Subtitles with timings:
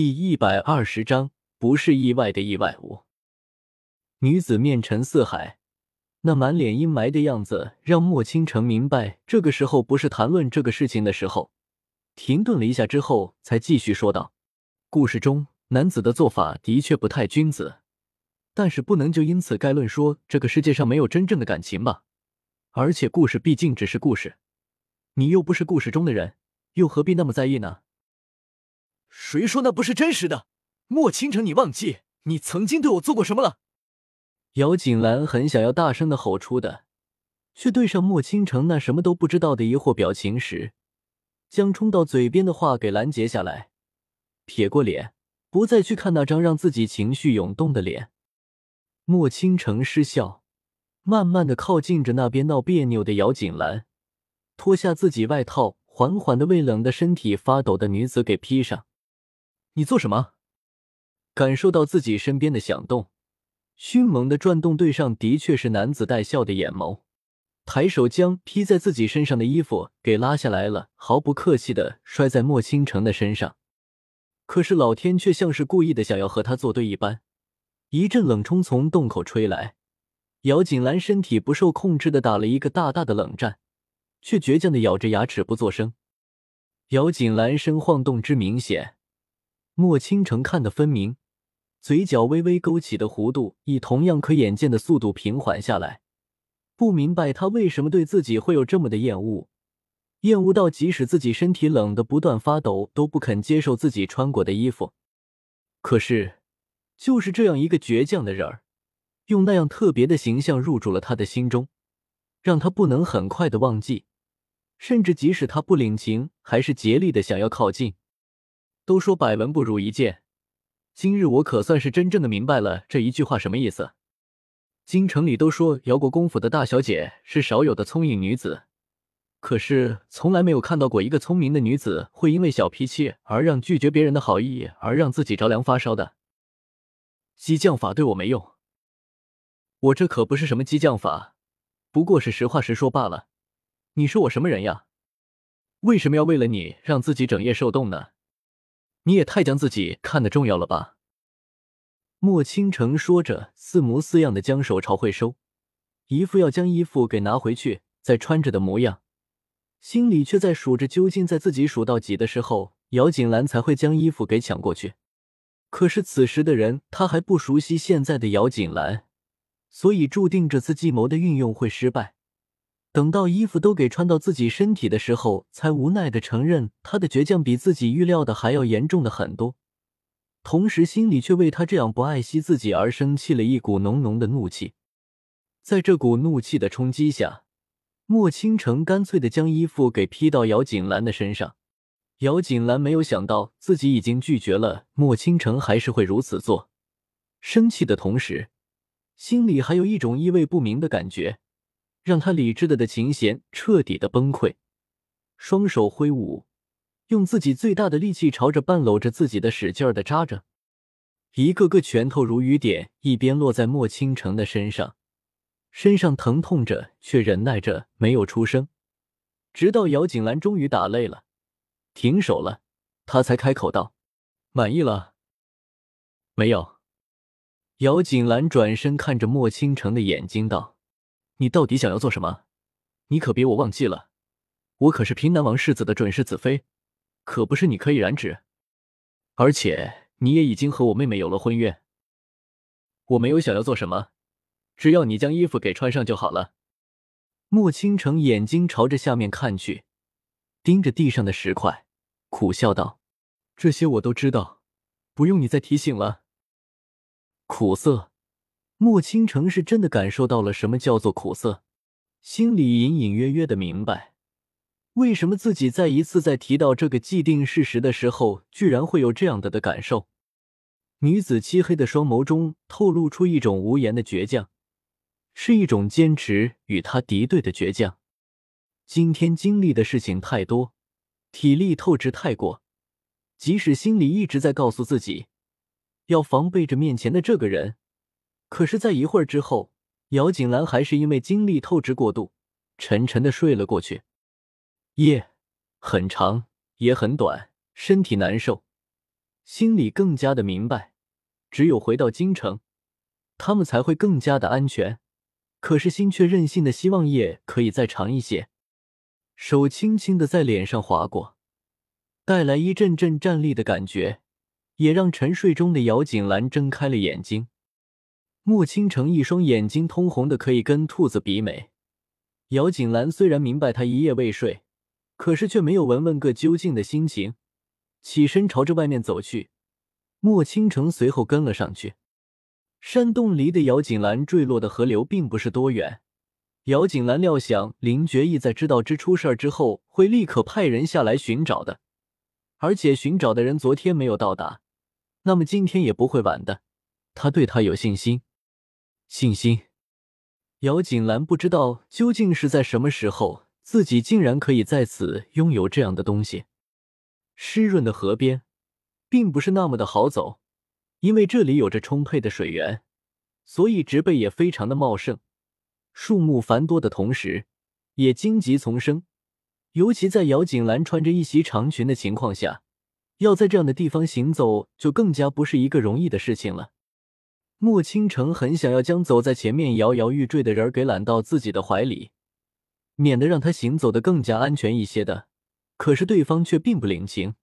[0.00, 3.00] 第一百二十章，不是意外的意外物。
[4.20, 5.58] 女子面沉似海，
[6.20, 11.50] 那满脸阴霾的样子让莫倾城明白，这个时候不是谈论这个事情的时候。
[12.14, 14.32] 停顿了一下之后，才继续说道
[14.88, 17.78] ：“故事中男子的做法的确不太君子，
[18.54, 22.04] 但是不能就因此概论说这个世界上没有真正的感情吧？
[22.70, 24.36] 而且故事毕竟只是故事，
[25.14, 26.34] 你又不是故事中的人，
[26.74, 27.78] 又何必那么在意呢？”
[29.30, 30.46] 谁说那不是真实的？
[30.86, 33.58] 莫倾城，你忘记你曾经对我做过什么了？
[34.54, 36.86] 姚锦兰很想要大声的吼出的，
[37.54, 40.72] 却对上莫倾城那什么都不知道的疑惑表情时，
[41.50, 43.68] 将冲到嘴边的话给拦截下来，
[44.46, 45.12] 撇过脸，
[45.50, 48.08] 不再去看那张让自己情绪涌动的脸。
[49.04, 50.42] 莫倾城失笑，
[51.02, 53.84] 慢慢的靠近着那边闹别扭的姚锦兰，
[54.56, 58.86] 脱下自己外套，缓缓的为冷的身体发抖的女子给披上。
[59.74, 60.32] 你做什么？
[61.34, 63.10] 感受到自己身边的响动，
[63.76, 67.02] 迅猛的转动对上的确是男子带笑的眼眸，
[67.64, 73.54] 抬手将披在自己身上的衣服给拉下来了，毫不客气的摔在莫倾城的身上。
[74.46, 77.20] 可是老天却像是故意的想要和他作对一般，
[77.90, 79.76] 一阵冷冲从洞口吹来，
[80.42, 83.60] 姚锦兰身体不受控制的打了一个大大的冷战，
[84.20, 85.92] 却倔强的咬着牙齿不作声。
[86.88, 88.96] 姚锦兰身晃动之明显。
[89.80, 91.14] 莫倾城看得分明，
[91.80, 96.00] 嘴角微微勾起的弧度以同样可眼见的速度平缓下来。
[96.74, 99.48] 不明白他为什么对自己会有这么的厌恶，
[100.22, 104.92] 厌恶到即使自己身体冷得不断发抖，都不肯接受自己穿过的衣服。
[105.80, 106.40] 可是，
[106.96, 108.62] 就是这样一个倔强的人儿，
[109.26, 111.68] 用那样特别的形象入住了他的心中，
[112.42, 114.06] 让他不能很快的忘记，
[114.76, 117.94] 甚至即使他不领情，还是竭力的想要靠近。
[118.88, 120.22] 都说百闻不如一见，
[120.94, 123.92] 今日我可算是真正的明白了这一句话什么意思。
[124.86, 128.62] 京城里都说姚国公府的大小姐是少有的聪颖女子，
[129.40, 136.14] 可是从来没有看到过一个聪明的女子会因为小脾气而让拒绝别人的好意而让自己着凉发烧的。
[137.36, 138.52] 激将法对我没用，
[139.80, 141.34] 我这可不是什么激将法，
[141.90, 143.26] 不过是实话实说罢了。
[143.96, 144.86] 你说我什么人呀？
[145.80, 148.06] 为什么要为了你让自己整夜受冻呢？
[149.08, 150.96] 你也太将自己看得重要了吧？
[152.18, 155.36] 莫倾城说着，似模似样的将手朝回收，
[156.08, 159.00] 一副要将衣服给拿回去再穿着的模样，
[159.80, 164.92] 心里却在数着究竟在自己数到几的时候，姚锦兰才会将衣服给抢过去。
[165.70, 169.06] 可是此时的人他还不熟悉现在的姚锦兰，
[169.70, 172.16] 所以注定这次计谋的运用会失败。
[172.98, 179.54] 等到衣服都给穿到自己身体的时候，才无奈的承认他的倔强比自己预料的还要严重的很多，
[180.42, 184.72] 同时心里却为他这样不爱惜自己而生气了一股浓浓的怒气。
[185.62, 187.44] 在这股怒气的冲击下，
[188.06, 191.54] 莫倾城干脆的将衣服给披到姚锦兰的身上。
[192.18, 196.68] 姚锦兰没有想到自己已经拒绝了，莫倾城还是会如此做，
[197.40, 198.48] 生气的同时，
[199.14, 201.38] 心里还有一种意味不明的感觉。
[202.08, 204.54] 让他理智的的琴弦彻底的崩溃，
[205.36, 206.46] 双手挥舞，
[207.08, 210.44] 用自己最大的力气朝着半搂着自己的使劲的扎着，
[211.34, 214.96] 一个个拳头如雨点，一边落在莫倾城的身上，
[215.70, 218.68] 身上疼痛着，却忍耐着没有出声，
[219.52, 221.24] 直到姚锦兰终于打累了，
[221.92, 222.62] 停手了，
[223.04, 223.92] 他才开口道
[224.52, 225.12] ：“满意了
[226.34, 226.76] 没有？”
[227.84, 230.77] 姚锦兰转身看着莫倾城的眼睛道。
[231.38, 232.44] 你到底想要做什么？
[233.08, 234.10] 你可别我忘记了，
[234.76, 236.64] 我可是平南王世子的准世子妃，
[237.24, 238.42] 可不是你可以染指。
[239.36, 241.80] 而且你也已经和我妹妹有了婚约。
[243.06, 244.08] 我没有想要做什么，
[244.76, 246.52] 只要你将衣服给穿上就好了。
[247.48, 249.84] 莫倾城眼睛朝着下面看去，
[250.62, 251.86] 盯着地上的石块，
[252.28, 253.00] 苦笑道
[253.56, 254.60] ：“这些我都知道，
[255.14, 256.22] 不用你再提醒了。”
[257.46, 258.07] 苦涩。
[258.80, 261.64] 莫倾城是真的感受到了什么叫做苦涩，
[262.20, 264.14] 心里隐隐约约的明白，
[264.92, 270.06] 为什么自己再一次在提到这个既定事实的时候，居然会有这样的的感受。
[271.00, 274.48] 女子漆黑的双眸中透露出一种无言的倔强，
[275.34, 277.98] 是一种坚持与他敌对的倔强。
[278.86, 280.72] 今天经历的事情太多，
[281.32, 282.62] 体力透支太过，
[283.36, 285.26] 即使心里一直在告诉自己，
[286.06, 287.74] 要防备着面前的这个人。
[288.48, 289.72] 可是，在一会儿之后，
[290.10, 292.32] 姚锦兰还是因为精力透支过度，
[292.78, 294.02] 沉沉的睡了过去。
[294.94, 295.28] 夜
[295.78, 296.46] 很长，
[296.78, 298.64] 也很短，身体难受，
[299.44, 300.92] 心里更加的明白，
[301.50, 302.60] 只有回到京城，
[303.36, 304.98] 他们才会更加的安全。
[305.60, 308.48] 可是心却任性的希望夜可以再长一些，
[309.36, 311.36] 手轻轻的在脸上划过，
[312.24, 314.20] 带来一阵阵战栗的感觉，
[314.76, 317.48] 也让沉睡中的姚锦兰睁开了眼睛。
[318.48, 321.68] 莫倾城一双眼睛通红的可以跟兔子比美。
[322.48, 324.62] 姚锦兰虽然明白他一夜未睡，
[325.18, 327.34] 可是却没有闻问个究竟的心情，
[328.00, 329.50] 起身朝着外面走去。
[330.20, 331.96] 莫倾城随后跟了上去。
[332.80, 336.00] 山洞离的姚锦兰坠落的河流并不是多远。
[336.64, 341.80] 姚锦兰料想林觉义在知道之出事儿之后会立刻派人下来寻找的，
[342.56, 344.62] 而且寻找的人昨天没有到达，
[345.24, 346.62] 那么今天也不会晚的。
[347.12, 348.22] 他对他有信心。
[349.08, 349.62] 信心。
[350.60, 356.44] 姚锦兰不知道究竟是在什么时候，自己竟然可以在此拥有这样的东西。
[357.34, 358.42] 湿润的河边，
[359.08, 360.40] 并不是那么的好走。
[361.00, 362.82] 因为这里有着充沛的水源，
[363.44, 365.18] 所以植被也非常的茂盛，
[365.92, 367.46] 树木繁多的同时，
[367.94, 369.04] 也荆棘丛生。
[369.72, 372.62] 尤其在姚锦兰穿着一袭长裙的情况下，
[373.18, 376.72] 要在这样的地方行走，就更加不是一个容易的事情了。
[377.58, 382.10] 莫倾城很想要将走在前面摇摇欲坠的人儿给揽到自己的怀里，
[382.96, 385.28] 免得让他行走的更加安全一些的。
[385.76, 387.34] 可是对方却并不领情，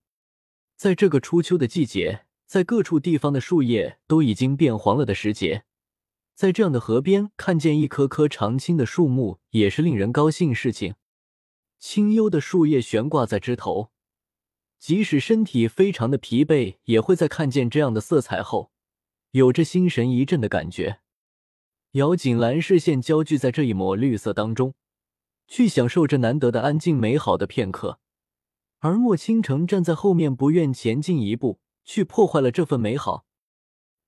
[0.76, 2.26] 在这个初秋的季节。
[2.48, 5.66] 在各处地方的树叶都已经变黄了的时节，
[6.36, 10.94] 在这样的河边看见一棵棵常青的树木，也是令人高兴事情。
[11.80, 13.90] 清幽的树叶悬挂在枝头，
[14.78, 18.72] 即使身体非常的疲惫，也会在看见这样的色彩后，
[19.36, 21.02] 有着心神一振的感觉。
[21.92, 24.76] 姚锦兰视线焦聚在这一抹绿色当中，
[25.46, 28.00] 去享受这难得的安静美好的片刻，
[28.80, 31.60] 而莫倾城站在后面，不愿前进一步。
[31.88, 33.28] 去破坏了这份美好。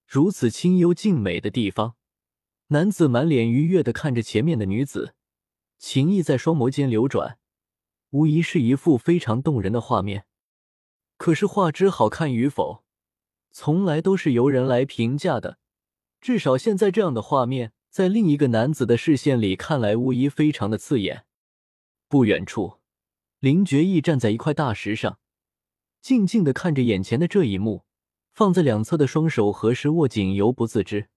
[0.08, 1.96] 如此清幽静美的地方，
[2.70, 5.14] 男子满脸愉悦的看着前面的女子，
[5.78, 7.38] 情意在双眸间流转，
[8.10, 10.26] 无疑是一幅非常动人的画面。
[11.18, 12.84] 可是画质好看与否，
[13.60, 15.58] 从来都是由人来评价的。
[16.22, 21.26] 至少现在这样的画面，在另一个男子的视线里看来，无疑非常的刺眼。
[22.08, 22.76] 不远处，
[23.40, 25.18] 林觉意站在一块大石上。
[26.04, 27.86] 静静的看着眼前的这一幕，
[28.32, 31.10] 放在两侧的双手合十握紧，犹不自知。